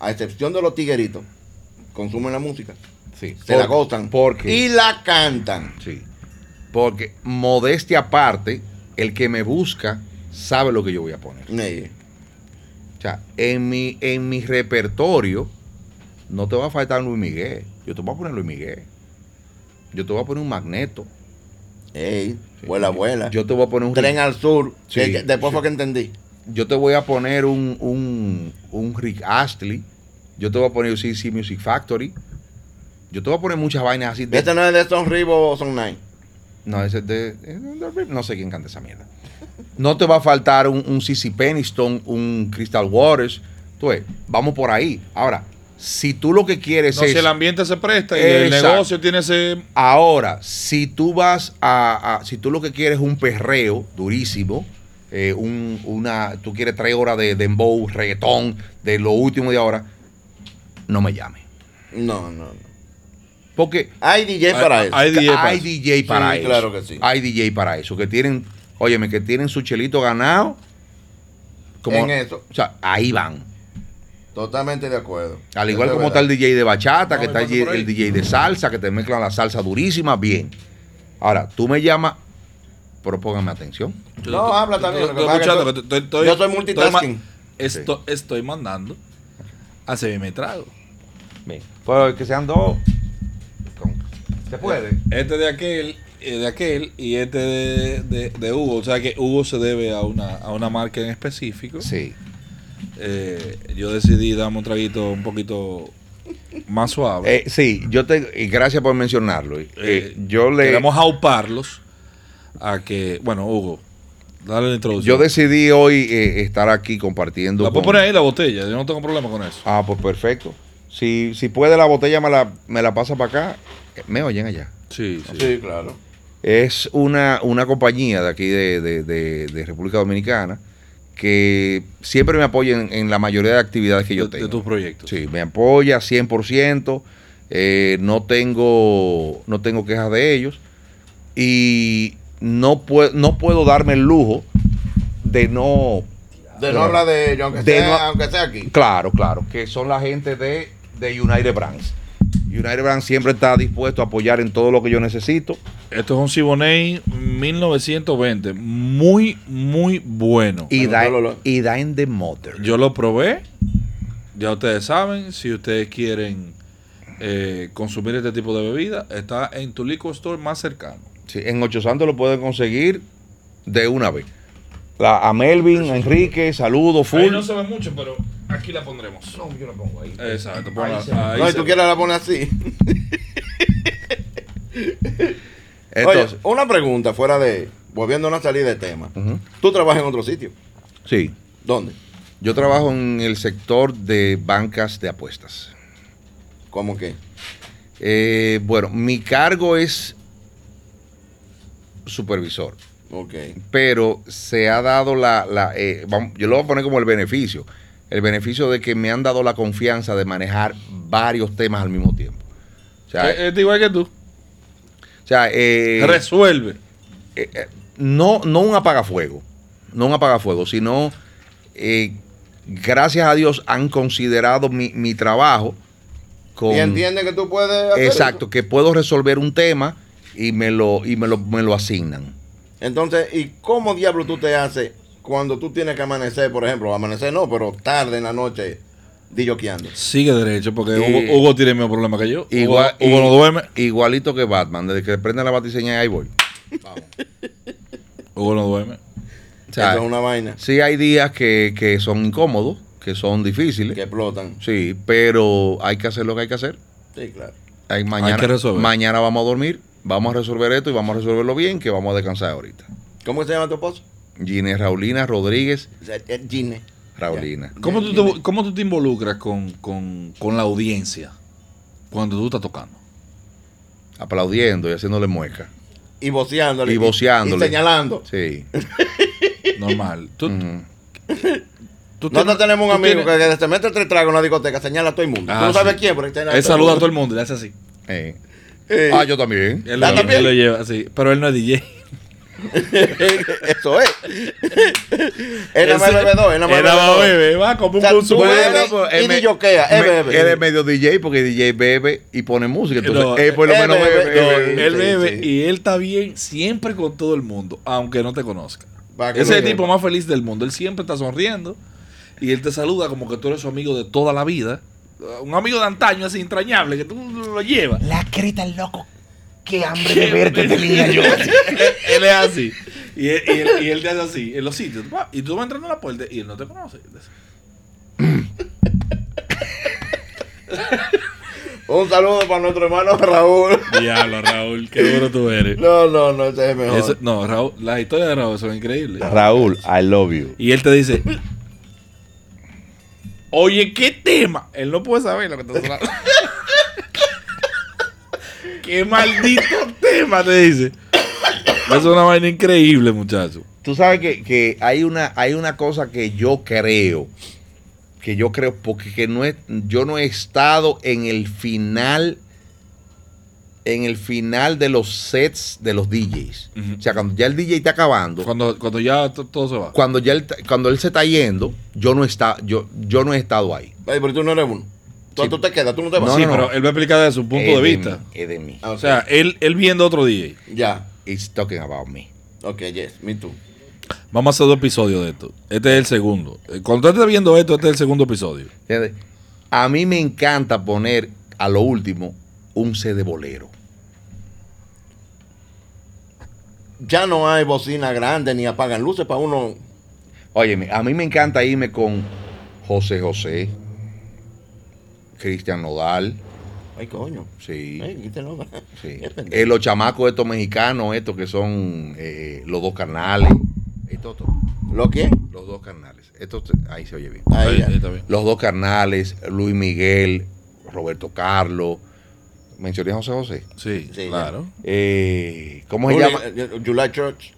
[0.00, 1.22] a excepción de los tigueritos,
[1.92, 2.74] consumen la música.
[3.18, 3.36] Sí.
[3.44, 4.10] Se la gozan.
[4.10, 4.54] Porque.
[4.54, 5.74] Y la cantan.
[5.82, 6.02] Sí.
[6.72, 8.60] Porque, modestia aparte,
[8.96, 10.00] el que me busca
[10.32, 11.44] sabe lo que yo voy a poner.
[11.58, 11.90] Ey.
[12.98, 15.48] O sea, en mi, en mi repertorio
[16.28, 17.64] no te va a faltar Luis Miguel.
[17.86, 18.82] Yo te voy a poner Luis Miguel.
[19.94, 21.06] Yo te voy a poner un magneto.
[21.94, 22.66] Ey, Sí.
[22.66, 23.30] vuela, vuela.
[23.30, 24.74] Yo te voy a poner un Tren al sur.
[24.88, 25.54] Sí, que después sí.
[25.54, 26.10] fue que entendí.
[26.52, 29.82] Yo te voy a poner un, un, un Rick Astley.
[30.38, 32.12] Yo te voy a poner un CC Music Factory.
[33.10, 34.26] Yo te voy a poner muchas vainas así.
[34.26, 35.96] de- Este no es de Son Rivo o Son Nine.
[36.64, 39.06] No, ese es de, es de- No sé quién canta esa mierda.
[39.78, 43.40] No te va a faltar un, un CC Peniston, un Crystal Waters.
[43.78, 45.00] Tú ves, vamos por ahí.
[45.14, 45.44] Ahora,
[45.78, 47.12] si tú lo que quieres No, es.
[47.12, 49.62] si el ambiente se presta y el negocio tiene ese.
[49.74, 54.66] Ahora, si tú vas a, a- Si tú lo que quieres es un perreo durísimo.
[55.10, 59.84] Eh, un, una, tú quieres tres horas de dembow, reggaetón, de lo último de ahora,
[60.88, 61.42] no me llames.
[61.92, 62.66] No, no, no.
[63.54, 64.96] Porque Hay DJ Hay- para eso.
[64.96, 65.64] hay DJ para hay eso.
[65.64, 66.46] DJ para Sí, eso.
[66.48, 66.98] claro que sí.
[67.00, 67.96] Hay DJ para eso.
[67.96, 68.44] Que tienen,
[68.78, 70.56] óyeme, que tienen su chelito ganado.
[71.80, 72.44] Como, En eso.
[72.50, 73.42] O sea, ahí van.
[74.34, 75.38] Totalmente de acuerdo.
[75.54, 76.28] Al igual es como está el.
[76.28, 79.62] DJ de bachata, No, que está el DJ de salsa, que te mezclan la salsa
[79.62, 80.50] durísima, bien.
[81.20, 82.14] Ahora, tú me llamas,
[83.06, 83.94] pero póngame atención.
[84.26, 87.22] No, habla también, Estoy que estoy- estoy- yo estoy multitasking.
[88.06, 88.96] Estoy mandando
[89.86, 90.66] a mi trago.
[91.46, 91.62] Bien.
[91.84, 92.76] Pues que sean dos.
[94.50, 94.90] ¿Se puede?
[95.10, 98.76] Este de aquel, eh, de aquel y este de, de- de Hugo.
[98.76, 101.80] O sea que Hugo se debe a una, a una marca en específico.
[101.80, 102.12] Sí.
[102.98, 105.90] Eh, yo decidí darme un traguito un poquito
[106.68, 107.36] más suave.
[107.36, 108.32] Eh, sí, yo te.
[108.36, 109.60] Y gracias por mencionarlo.
[109.60, 110.64] Eh, Eh, yo le.
[110.64, 111.80] Queremos auparlos
[112.60, 113.20] a que.
[113.22, 113.80] Bueno, Hugo,
[114.44, 115.16] dale la introducción.
[115.16, 117.64] Yo decidí hoy eh, estar aquí compartiendo.
[117.64, 119.60] La puedo con- poner ahí la botella, yo no tengo problema con eso.
[119.64, 120.54] Ah, pues perfecto.
[120.90, 123.56] Si, si puede la botella me la, me la pasa para acá.
[124.06, 124.70] Me oyen allá.
[124.90, 125.36] Sí, sí.
[125.38, 125.94] Sí, claro.
[126.42, 130.58] Es una, una compañía de aquí de, de- de- de República Dominicana
[131.16, 134.50] que siempre me apoya en, en la mayoría de actividades que yo de, de tengo.
[134.50, 135.08] tus proyectos.
[135.08, 137.02] Sí, me apoya 100%.
[137.48, 140.60] eh, no, tengo, no tengo quejas de ellos.
[141.34, 144.44] Y no, puedo, no puedo darme el lujo
[145.24, 146.02] de no...
[146.60, 148.62] De no hablar de ellos, aunque, De sea, no- aunque sea aquí.
[148.70, 151.92] Claro, claro, que son la gente de, de United Brands.
[152.48, 155.58] United Brands siempre está dispuesto a apoyar en todo lo que yo necesito.
[155.90, 158.54] Esto es un Siboney 1920.
[158.54, 160.66] Muy, muy bueno.
[160.70, 162.54] Y da, yo lo- lo- y da en the mother.
[162.62, 163.42] Yo lo probé.
[164.38, 166.52] Ya ustedes saben, si ustedes quieren
[167.20, 171.00] eh, consumir este tipo de bebida, está en tu liquor store más cercano.
[171.26, 173.02] Sí, en Ocho Santos lo pueden conseguir
[173.64, 174.26] de una vez.
[174.98, 177.20] La- a Melvin, a Enrique, saludos, full.
[177.20, 178.16] Ahí no se ve mucho, pero
[178.48, 179.24] aquí la pondremos.
[179.58, 180.12] yo la pongo ahí.
[180.18, 180.70] Exacto.
[180.70, 181.66] Ahí ponla- se- ahí no, y se tú ve.
[181.66, 182.48] quieres la poner así.
[185.92, 187.68] Entonces, Oye, una pregunta fuera de.
[187.94, 189.08] Volviendo a una salida de tema.
[189.62, 190.50] Tú trabajas en otro sitio.
[191.06, 191.30] sí,
[191.64, 191.92] ¿Dónde?
[192.40, 195.70] yo trabajo en el sector de bancas de apuestas.
[196.70, 197.14] ¿Cómo que?
[198.00, 200.14] Eh, bueno, mi cargo es
[202.06, 202.74] supervisor,
[203.10, 203.34] Ok.
[203.70, 207.04] pero se ha dado la, la, eh, vamos, yo lo voy a poner como el
[207.04, 207.66] beneficio,
[208.10, 212.14] el beneficio de que me han dado la confianza de manejar varios temas al mismo
[212.14, 212.38] tiempo.
[213.06, 214.02] O sea, Eh, Es igual que tú.
[214.02, 216.76] o sea, eh, Resuelve.
[217.34, 217.66] eh,
[217.98, 219.42] no, no un apagafuego,
[219.92, 221.12] no un apagafuego, sino
[221.74, 222.12] eh,
[222.66, 225.74] gracias a Dios han considerado mi, mi trabajo
[226.54, 229.96] con Y entiende que tú puedes hacer exacto, que puedo resolver un tema
[230.36, 232.34] y me lo, y me lo, me lo asignan.
[232.80, 236.94] Entonces, ¿y cómo diablo tú te haces cuando tú tienes que amanecer, por ejemplo?
[236.94, 238.78] Amanecer no, pero tarde en la noche,
[239.30, 239.88] dilloqueando.
[239.94, 242.46] Sigue derecho, porque Y- Hugo, Hugo tiene el mismo problema que yo.
[242.50, 243.62] Igual, Hugo, Hugo y- no duerme.
[243.76, 246.26] Igualito que Batman, desde que prende la batiseña ahí voy.
[248.34, 248.98] Hugo no duerme.
[249.70, 253.42] O sea, Eso es una vaina sí hay días que, que son incómodos, que son
[253.42, 253.94] difíciles.
[253.94, 254.56] que explotan.
[254.60, 256.78] Sí, pero hay que hacer lo que hay que hacer.
[257.14, 257.52] Sí, claro.
[257.88, 258.80] Hay mañana, que resolver.
[258.80, 262.12] mañana vamos a dormir, vamos a resolver esto y vamos a resolverlo bien, que vamos
[262.12, 262.84] a descansar ahorita.
[263.24, 264.02] ¿Cómo se llama tu esposo?
[264.42, 265.88] Ginés Raulina Rodríguez
[266.48, 266.80] Gine.
[267.18, 267.72] Raulina.
[267.80, 271.32] ¿Cómo tú, te, ¿Cómo tú te involucras con, con, con la audiencia
[272.10, 272.96] cuando tú estás tocando?
[274.18, 275.68] Aplaudiendo y haciéndole mueca.
[276.20, 276.92] Y voceándole.
[276.92, 277.64] Y voceándole.
[277.64, 278.22] Y señalando.
[278.30, 278.64] Sí.
[279.78, 280.28] Normal.
[280.36, 280.82] Tú, Ujú.
[282.18, 284.80] tú Nosotros tenemos un tú amigo tienes- que se mete tres tragos en una discoteca,
[284.80, 285.52] señala a todo el mundo.
[285.52, 285.98] Ah, tú no sabes sí.
[286.00, 287.72] quién, pero está Él saluda a todo el mundo, le hace así.
[288.08, 288.36] Eh.
[288.88, 289.82] Eh, Ah, yo también.
[289.86, 290.38] Él, ¿Ah, lo, también?
[290.38, 291.06] él lo lleva así.
[291.14, 291.82] Pero él no es DJ.
[293.68, 294.08] Eso es.
[295.74, 297.20] Él Ese- bebe dos, él más bebe dos.
[297.20, 300.40] bebe, va como O sea, un bebes pues, y él me- dilloquea, él me- bebe.
[300.40, 303.00] él es medio DJ porque DJ bebe y pone música.
[303.00, 304.40] Entonces, No, él por lo él menos bebe, bebe.
[304.40, 304.86] no, bebe.
[304.86, 305.48] Él Sí, bebe sí.
[305.48, 308.86] y él está bien siempre con todo el mundo, aunque no te conozca.
[309.34, 310.64] Es el tipo más feliz del mundo.
[310.64, 311.76] Él siempre está sonriendo
[312.40, 314.80] y él te saluda como que tú eres su amigo de toda la vida.
[315.42, 318.02] Un amigo de antaño así entrañable que tú lo llevas.
[318.02, 319.06] La creta, loco.
[319.64, 321.22] Qué hambre de verte tenía yo.
[322.08, 322.72] él es así.
[323.16, 325.04] Y él, y él- y él te hace así en los sitios.
[325.32, 326.98] Y tú vas entrando a la puerta y él no te conoce.
[331.88, 333.78] Un saludo para nuestro hermano Raúl.
[334.00, 335.78] Diablo, Raúl, qué duro tú eres.
[335.78, 337.18] No, no, no, ese es el mejor.
[337.20, 339.20] No, Raúl, las historias de Raúl son increíbles.
[339.30, 340.54] Raúl, I love you.
[340.58, 341.22] Y él te dice,
[343.58, 344.68] oye, ¿qué tema?
[344.74, 346.06] Él no puede saber lo que está sonando.
[348.82, 349.62] ¿Qué maldito
[349.98, 350.92] tema te dice?
[351.90, 353.62] Es una vaina increíble, muchacho.
[353.80, 357.28] Tú sabes que, que hay, una, hay una cosa que yo creo,
[358.20, 362.36] que yo creo, porque que no es, yo no he estado en el final,
[363.88, 366.70] en el final de los sets de los DJs.
[366.98, 369.92] O sea, cuando ya el DJ está acabando, Cuando, cuando ya to- todo se va.
[369.92, 373.38] cuando ya él, cuando él se está yendo, yo no está, yo, yo no he
[373.38, 373.92] estado ahí.
[374.08, 374.84] Ay, pero tú no eres uno.
[375.34, 375.48] Tú, Sí.
[375.48, 376.30] tú te quedas, tú no te vas.
[376.30, 376.56] No, sí, no, no.
[376.56, 378.20] pero él va a explicar desde su punto Es de vista.
[378.34, 378.78] es de mí.
[378.82, 380.56] Ah, O sea, él, él viendo otro DJ.
[380.74, 381.06] Ya.
[381.24, 382.28] It's talking about me.
[382.62, 383.52] Ok, yes, me too.
[384.32, 385.52] Vamos a hacer dos episodios de esto.
[385.70, 386.58] Este es el segundo.
[386.68, 388.66] Eh, Cuando tú estés viendo esto, este es el segundo episodio.
[389.70, 392.34] A mí me encanta poner a lo último
[392.74, 393.68] un C de bolero.
[397.00, 399.74] Ya no hay bocina grande ni apagan luces para uno.
[400.52, 402.22] Óyeme, a mí me encanta irme con
[402.86, 403.68] José José,
[405.38, 406.34] Cristian Nodal,
[406.98, 407.44] Ay, coño.
[407.58, 408.30] sí, Ay,
[409.02, 409.18] sí.
[409.20, 409.30] Qué.
[409.50, 413.50] Eh, los chamacos estos mexicanos, estos que son eh, los dos carnales,
[414.08, 414.46] esto, esto,
[414.94, 415.30] ¿Lo quién?
[415.52, 417.42] los dos carnales, esto, ahí se oye bien.
[417.50, 418.22] Ahí, Ahí, ahí está bien.
[418.28, 420.46] Los dos carnales, Luis Miguel,
[420.90, 421.98] Roberto Carlos,
[422.78, 423.62] mencioné a José José.
[423.76, 424.66] Sí, Sí, claro.
[424.84, 426.40] Eh, ¿Cómo se llama?
[426.44, 427.52] eh, July Church.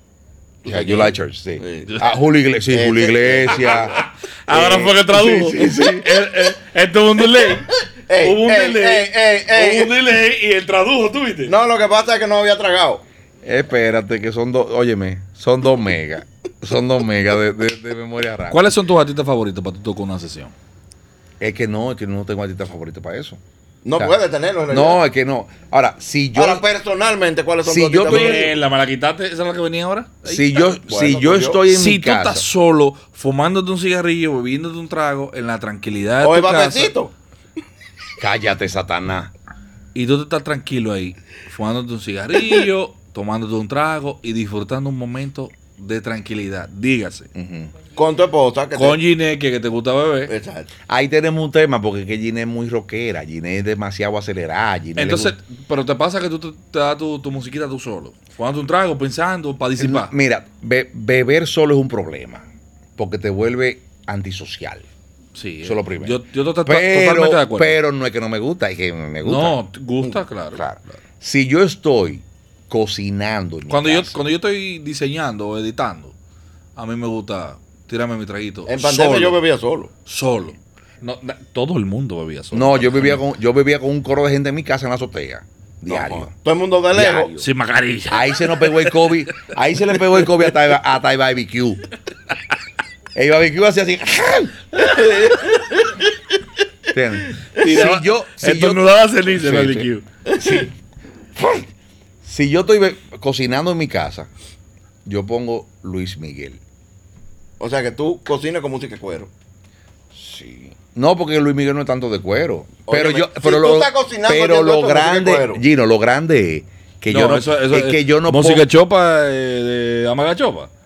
[0.63, 1.13] ¿Tú Ya, sabes July?
[1.13, 1.59] Church, sí.
[1.87, 1.97] Sí.
[2.01, 3.09] Ah, Julio Iglesias, sí, Eh, Julio eh,
[3.45, 3.91] Iglesias.
[4.47, 5.51] Ahora Eh, fue que tradujo.
[5.51, 5.83] sí, sí,
[6.75, 7.59] él tuvo un delay.
[8.11, 8.85] Ey, Hubo un ey, delay.
[8.85, 9.77] ey, ey, ey.
[9.77, 11.47] Hubo un delay y él tradujo, ¿tú viste?
[11.49, 13.03] No, lo que pasa es que no había tragado.
[13.43, 16.25] Espérate, que son dos, óyeme, son dos megas.
[16.63, 18.51] Son dos megas de, de- de memoria RAM.
[18.51, 20.49] ¿Cuáles son tus artistas favoritos para tú tocar una sesión?
[21.39, 23.37] Es que no, es que no tengo artista favorito para eso.
[23.85, 24.69] No O sea, puede tenerlo.
[24.69, 25.47] en No, es que no.
[25.71, 28.57] Ahora, si yo, Ahora, personalmente, ¿cuáles son Si tus yo estoy- favoritos?
[28.59, 29.11] ¿La?
[29.11, 30.09] ¿Esa es la que venía ahora?
[30.25, 30.35] Ahí.
[30.37, 32.95] si yo, Bueno, si yo pues yo- estoy en si mi tú casa, estás solo,
[33.13, 36.71] fumándote un cigarrillo, bebiéndote un trago, en la tranquilidad de O el tu casa,
[38.21, 39.31] cállate, Satanás.
[39.95, 41.15] y tú te estás tranquilo ahí,
[41.51, 46.69] fumándote un cigarrillo, tomándote un trago y disfrutando un momento de tranquilidad.
[46.69, 47.27] Dígase.
[47.95, 48.69] Con tu esposa.
[48.69, 50.33] Que te- Con Gineque, que te gusta beber.
[50.33, 50.73] Exacto.
[50.87, 54.79] Ahí tenemos un tema porque es que Gine es muy rockera, Gine es demasiado acelerada.
[54.81, 57.67] Gine le Entonces, gusta- pero te pasa que tú te, te das tu, tu musiquita
[57.69, 60.11] tú solo, fumando un trago, pensando, para disipar.
[60.13, 62.45] mira, be- beber solo es un problema
[62.97, 64.81] porque te vuelve antisocial.
[65.35, 66.19] Sí, Eso es lo primero.
[66.19, 67.65] Yo, yo to- to- Pero, totalmente de acuerdo.
[67.65, 69.39] pero no es que no me gusta, es que me gusta.
[69.41, 70.57] no, gusta, claro.
[70.57, 70.81] Claro.
[71.21, 72.21] Si yo estoy
[72.69, 76.13] cocinando en mi Cuando yo, casa, cuando yo estoy diseñando o editando,
[76.77, 78.67] a mí me gusta tirarme mi traguito.
[78.69, 79.91] En pandemia solo, yo bebía solo.
[80.05, 80.53] Solo.
[81.01, 82.59] No, na- todo el mundo bebía solo.
[82.59, 84.91] No, yo vivía con yo vivía con un coro de gente en mi casa en
[84.91, 85.45] la azotea.
[85.81, 86.17] Diario.
[86.19, 87.15] No, todo el mundo de lejos.
[87.15, 87.39] Diario.
[87.39, 88.11] Sin mascarilla.
[88.19, 89.29] Ahí se nos pegó el COVID.
[89.57, 91.77] Ahí se le pegó el COVID hasta, hasta el barbecue.
[93.15, 93.99] El barbecue hacía así.
[97.65, 98.75] Si yo, si yo,
[99.09, 100.51] ceniza en Sí, el sí.
[101.41, 101.78] barbecue.
[102.29, 104.29] Si yo estoy cocinando en mi casa,
[105.05, 106.59] yo pongo Luis Miguel.
[107.59, 109.29] O sea que tú cocinas con música de cuero.
[110.15, 110.71] Sí.
[110.95, 112.67] No, porque Luis Miguel no es tanto de cuero.
[112.91, 115.55] Pero yo, si pero tú lo, estás cocinando pero lo esto, música de grande, cuero.
[115.61, 116.63] Gino, lo grande es
[117.01, 120.65] que yo no, eso- eso es que yo no Música pongo- chopa eh, de Amagachopa.
[120.65, 120.78] ¿Eh?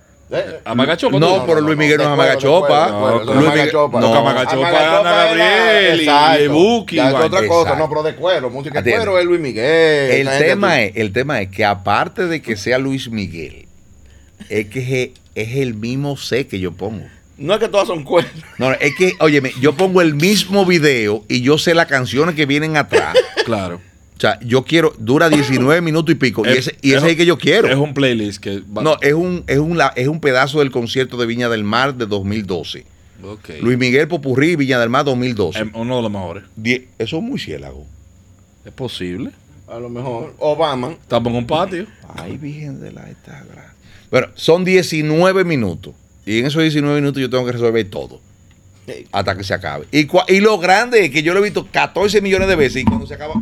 [0.65, 1.19] Amagachopa.
[1.19, 2.89] No, pero Luis Miguel no es Amagachopa.
[3.25, 4.01] Luis Miguel- Amagachopa.
[4.01, 4.15] no.
[4.15, 6.01] Amagachopa es Amagachopa Ana Gabriel
[6.45, 8.51] y- Buki, es otra cosa, no, pero de cuero.
[8.51, 10.27] Música de cuero es Luis Miguel.
[10.27, 13.67] El tema es, el tema es que aparte de que sea Luis Miguel,
[14.49, 17.07] es que es, el mismo C que yo pongo.
[17.39, 18.31] No es que todas son cueros.
[18.59, 22.35] No, no, es que, óyeme, yo pongo el mismo video y yo sé las canciones
[22.35, 23.17] que vienen atrás.
[23.45, 23.81] Claro.
[24.23, 26.47] O sea, yo quiero, dura 19 minutos y pico.
[26.47, 27.67] y Es- ese, y ese es, es- el que yo quiero.
[27.67, 31.17] Es un playlist que va- no, es un, es, un, es un pedazo del concierto
[31.17, 32.87] de Viña del Mar de 2012.
[33.25, 33.49] Ok.
[33.63, 35.59] Luis Miguel Popurrí, Viña del Mar 2012.
[35.59, 36.45] Em, uno de los mejores.
[36.55, 37.85] Die- eso es muy ciélago.
[38.65, 39.33] Es posible.
[39.67, 40.37] A lo mejor.
[40.39, 40.93] Obama.
[40.93, 41.87] Estamos en un patio.
[42.15, 43.75] Ay, Virgen de la Estagra.
[44.09, 45.95] Bueno, son 19 minutos.
[46.25, 48.21] Y en esos 19 minutos yo tengo que resolver todo.
[49.11, 49.87] Hasta que se acabe.
[49.91, 52.85] Y, y lo grande es que yo lo he visto 14 millones de veces y
[52.85, 53.35] cuando se acaba,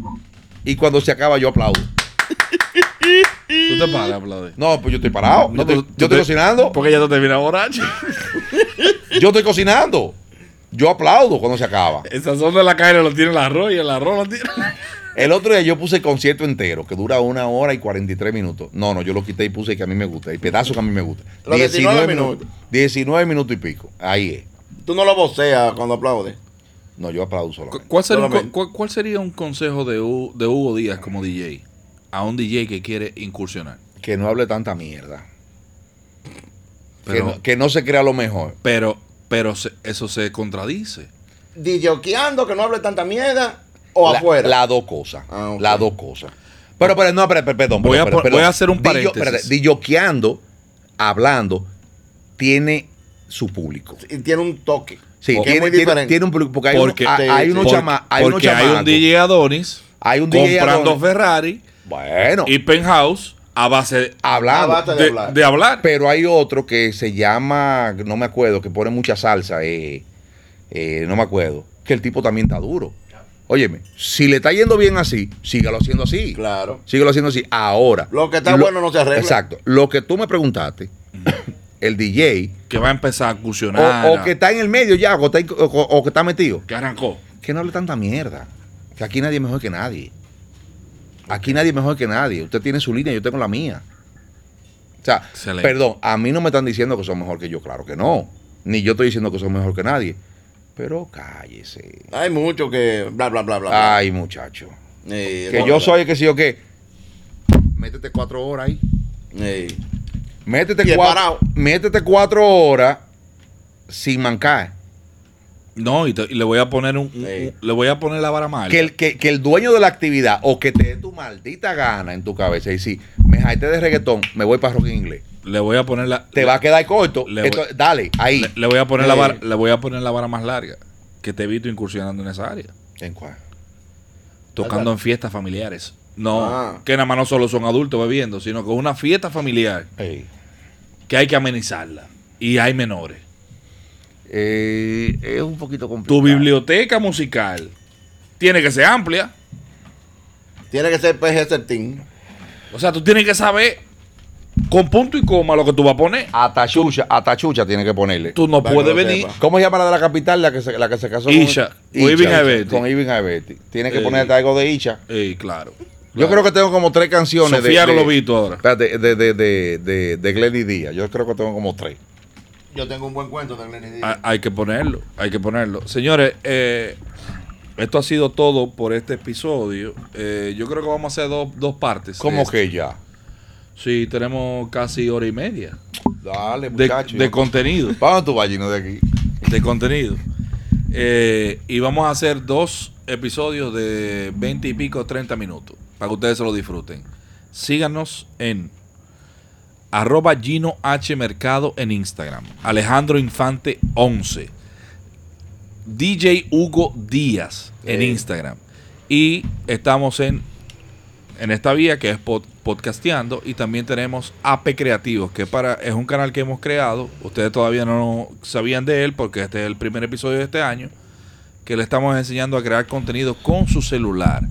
[0.65, 1.81] y cuando se acaba yo aplaudo.
[3.49, 4.53] Tú te paras, aplaudir.
[4.57, 5.49] No, pues yo estoy parado.
[5.53, 6.73] No, yo tú estoy te- cocinando.
[6.73, 7.83] Porque ya tú terminas borracho.
[9.21, 10.15] Yo estoy cocinando.
[10.71, 12.03] Yo aplaudo cuando se acaba.
[12.11, 14.45] Esa zona de la calle lo tiene el arroz y el arroz lo tiene.
[15.17, 18.69] El otro día yo puse el concierto entero, que dura una hora y 43 minutos.
[18.73, 20.31] No, no, yo lo quité y puse que a mí me gusta.
[20.31, 21.25] El pedazo que a mí me gusta.
[21.45, 22.47] Los 19 minutos.
[22.71, 23.91] 19 minutos y pico.
[23.99, 24.45] Ahí es.
[24.87, 26.37] Tú no lo voceas cuando aplaudes.
[27.01, 27.87] No, yo aplaudo ¿Cu- solamente.
[27.89, 28.53] ¿Cuál sería, Solamente.
[28.53, 31.65] cuál- cuál sería un consejo de, de Hugo Díaz como DJ
[32.13, 33.79] a un DJ que quiere incursionar?
[34.03, 35.27] Que no hable tanta mierda.
[37.07, 38.55] que, no, que no se crea lo mejor.
[38.63, 38.97] pero,
[39.29, 41.09] pero se- eso se contradice.
[41.57, 43.63] DJoqueando, que no hable tanta mierda.
[43.95, 44.49] O La- afuera.
[44.49, 45.25] Las dos cosas.
[45.31, 45.57] Ah.
[45.59, 46.31] Las dos cosas.
[46.79, 47.83] Pero, pero, no, pero, pero, perdón.
[47.83, 48.39] Voy a perdón, por- perdón.
[48.41, 49.49] voy a hacer un paréntesis.
[49.49, 50.41] dilloqueando,
[50.99, 51.67] hablando,
[52.37, 52.89] tiene
[53.29, 53.97] su público.
[54.09, 54.99] Y tiene un toque.
[55.21, 56.31] Sí, tiene, un.
[56.53, 58.85] Porque hay, Porque- uno- hay, sí, hay unos Porque, chama- hay unos porque hay un.
[58.85, 61.03] DJ Adonis Hay un DJ comprando Adonis.
[61.03, 64.73] Ferrari Bueno, y Penthouse a base hablando.
[64.77, 65.35] A base de de, hablar.
[65.35, 65.81] de hablar.
[65.83, 70.05] Pero hay otro que se llama, no me acuerdo, que pone mucha salsa, eh,
[70.71, 72.93] eh, no me acuerdo, que el tipo también está duro.
[73.49, 76.35] Óyeme, si le está yendo bien así, sígalo haciendo así.
[76.35, 76.81] Claro.
[76.87, 77.45] Síguelo haciendo así.
[77.51, 78.07] Ahora.
[78.13, 79.19] Lo que está bueno no se arregla.
[79.21, 79.59] Exacto.
[79.65, 80.89] Lo que tú me preguntaste,
[81.81, 84.07] el DJ, que va a empezar a o, incursionar.
[84.11, 86.75] o que está en el medio ya, o, está, o- o que está metido, que
[86.75, 87.19] arrancó.
[87.41, 88.47] que no hable tanta mierda.
[88.97, 90.13] Que aquí nadie es mejor que nadie.
[91.29, 92.43] Aquí nadie es mejor que nadie.
[92.43, 93.83] Usted tiene su línea, yo tengo la mía.
[95.01, 95.63] O sea, Excelente.
[95.67, 98.29] perdón, a mí no me están diciendo que son mejor que yo, claro que no.
[98.65, 100.17] Ni yo estoy diciendo que son mejor que nadie.
[100.77, 102.03] Pero cállese.
[102.13, 103.71] Hay mucho que bla, bla, bla, bla.
[103.71, 103.97] bla.
[103.97, 104.69] Ay, muchacho.
[105.09, 105.85] Eh, Que no, yo verdad.
[105.87, 106.59] soy el que sí o qué.
[107.77, 108.79] Métete cuatro horas ahí.
[109.39, 109.75] Eh,
[110.51, 111.39] Métete cuatro, parado.
[111.55, 112.99] métete cuatro horas
[113.89, 114.73] sin mancar.
[115.77, 117.21] No, y, te- y le voy a poner un, un- Sí.
[117.21, 118.71] un- le voy a poner la vara mal.
[118.71, 121.75] Que el, que, que el dueño de la actividad o que te dé tu maldita
[121.75, 124.95] gana en tu cabeza y si me jaite de reggaetón, me voy para rock en
[124.97, 125.23] inglés.
[125.45, 127.25] Le voy a poner la Te va a quedar corto.
[127.29, 128.41] Le voy- Esto- dale, ahí.
[128.41, 129.19] le, le voy a poner la Eh.
[129.19, 130.77] vara, le voy a poner la vara más larga.
[131.23, 132.67] Que te evito incursionando en esa área.
[133.01, 133.37] ¿En cuál?
[134.53, 135.95] tocando en fiestas familiares.
[136.17, 136.81] No, Ah.
[136.85, 140.27] que nada más no solo son adultos bebiendo, sino que es una fiesta familiar Ey.
[141.11, 142.05] Que hay que amenizarla.
[142.39, 143.19] Y hay menores.
[144.31, 146.21] Eh, es un poquito complicado.
[146.21, 147.69] Tu biblioteca musical
[148.39, 149.33] tiene que ser amplia.
[150.71, 152.01] Tiene que ser PG Certín.
[152.73, 153.81] O sea, tú tienes que saber
[154.69, 156.29] con punto y coma lo que tú vas a poner.
[156.31, 158.31] Hasta chucha, hasta chucha tiene que ponerle.
[158.31, 159.23] Tú no puedes venir.
[159.23, 159.35] sepa.
[159.41, 161.71] ¿Cómo se llama la de la capital, la que se, la que se casó Isha,
[161.93, 162.71] con Isha, Aibeti.
[162.71, 163.57] Con Aibeti.
[163.73, 164.05] Tiene que Ey.
[164.05, 165.01] ponerte algo de Isha.
[165.09, 165.75] Ey, claro.
[166.15, 168.77] Yo creo que tengo como tres canciones Sofía de, de, Globito ahora.
[168.77, 169.35] de, de, de,
[169.79, 170.95] de, de Glenny Díaz.
[170.95, 171.97] Yo creo que tengo como tres.
[172.75, 174.19] Yo tengo un buen cuento de Glenny Díaz.
[174.23, 175.87] Hay, que ponerlo, hay que ponerlo.
[175.87, 176.97] Señores, eh,
[177.77, 179.95] esto ha sido todo por este episodio.
[180.15, 182.19] Eh, yo creo que vamos a hacer dos, dos partes.
[182.19, 182.97] ¿Cómo Eh, que ya?
[183.77, 185.79] Sí, tenemos casi hora y media
[186.23, 187.17] Dale, de, muchacho.
[187.17, 187.95] de contenido.
[187.95, 188.99] ¿Para dónde tú vas, Gino, de aquí?
[189.49, 190.17] de contenido.
[190.93, 196.15] Eh, y vamos a hacer dos episodios de 20 y pico, 30 minutos, para que
[196.15, 197.05] ustedes se lo disfruten.
[197.53, 198.71] Síganos en
[199.91, 204.49] arroba Gino H Mercado en Instagram, Alejandro Infante 11,
[205.87, 208.11] DJ Hugo Díaz en Ey.
[208.11, 208.57] Instagram.
[209.09, 210.41] Y estamos en,
[211.41, 215.93] en esta vía que es pod- podcasteando y también tenemos AP Creativos, que para, es
[215.93, 217.11] un canal que hemos creado.
[217.23, 220.89] Ustedes todavía no sabían de él porque este es el primer episodio de este año,
[221.65, 224.45] que le estamos enseñando a crear contenido con su celular.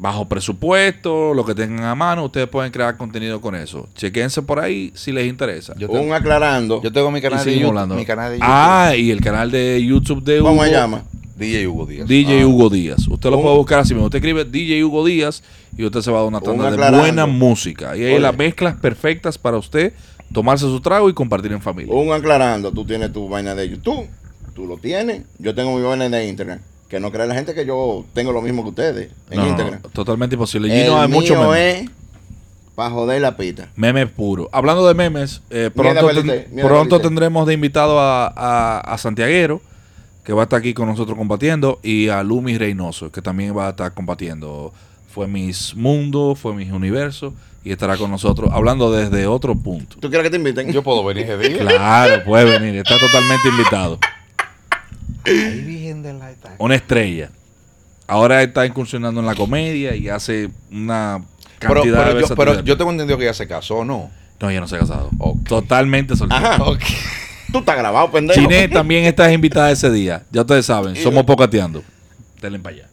[0.00, 3.88] Bajo presupuesto, lo que tengan a mano, ustedes pueden crear contenido con eso.
[3.96, 5.74] Chequense por ahí si les interesa.
[5.76, 6.80] Yo tengo, Un aclarando.
[6.82, 7.68] yo tengo mi Y canal de YouTube.
[7.68, 7.94] hablando.
[7.96, 8.48] Mi canal de YouTube.
[8.50, 10.50] Ah, y el canal de YouTube de Hugo.
[10.50, 11.02] ¿Cómo se llama?
[11.36, 12.08] DJ Hugo Díaz.
[12.08, 12.46] DJ Ah.
[12.46, 13.06] Hugo Díaz.
[13.08, 14.06] Usted lo Un- puede buscar así mismo.
[14.06, 15.42] Usted escribe DJ Hugo Díaz
[15.76, 17.96] y usted se va a dar una tanda de buena música.
[17.96, 18.20] Y ahí Oye.
[18.20, 19.92] las mezclas perfectas para usted
[20.32, 21.92] tomarse su trago y compartir en familia.
[21.94, 22.70] Un aclarando.
[22.72, 24.06] Tú tienes tu vaina de YouTube.
[24.54, 25.22] Tú lo tienes.
[25.38, 26.58] Yo tengo mi vaina de Instagram.
[26.88, 29.82] Que no crea la gente que yo tengo lo mismo que ustedes en No, Instagram.
[29.92, 30.72] totalmente imposible.
[30.74, 31.82] El Gino hay mucho mío memes.
[31.84, 31.90] es
[32.74, 33.68] para joder la pita.
[33.76, 34.48] Memes puro.
[34.52, 38.98] Hablando de memes, eh, pronto, Belité, ten- mierda, pronto tendremos de invitado a, a, a
[38.98, 39.60] Santiaguero,
[40.24, 43.66] que va a estar aquí con nosotros combatiendo, y a Lumi Reynoso, que también va
[43.66, 44.72] a estar combatiendo.
[45.12, 49.96] Fue Mis Mundo, fue Mis Universo, y estará con nosotros hablando desde otro punto.
[49.98, 50.72] ¿Tú quieres que te inviten?
[50.72, 51.58] Yo puedo venir ese día.
[51.58, 53.98] Claro, puede venir, está totalmente invitado.
[54.00, 54.16] Ay, Virgen
[54.68, 55.07] de la Etaca.
[56.58, 57.30] Una estrella.
[58.06, 61.22] Ahora está incursionando en la comedia y hace una
[61.58, 62.28] Pero, cantidad de pero, veces.
[62.30, 64.10] yo, pero yo tengo entendido que ya se casó, ¿no?
[64.40, 65.10] No, ya no se ha casado.
[65.46, 66.46] Totalmente soltero.
[66.46, 66.64] Ajá.
[67.52, 68.38] Tú estás grabado, pendejo.
[68.40, 70.22] Chiné también estás invitada ese día.
[70.30, 71.82] Ya ustedes saben, somos pocateando.
[72.40, 72.88] Denle para allá.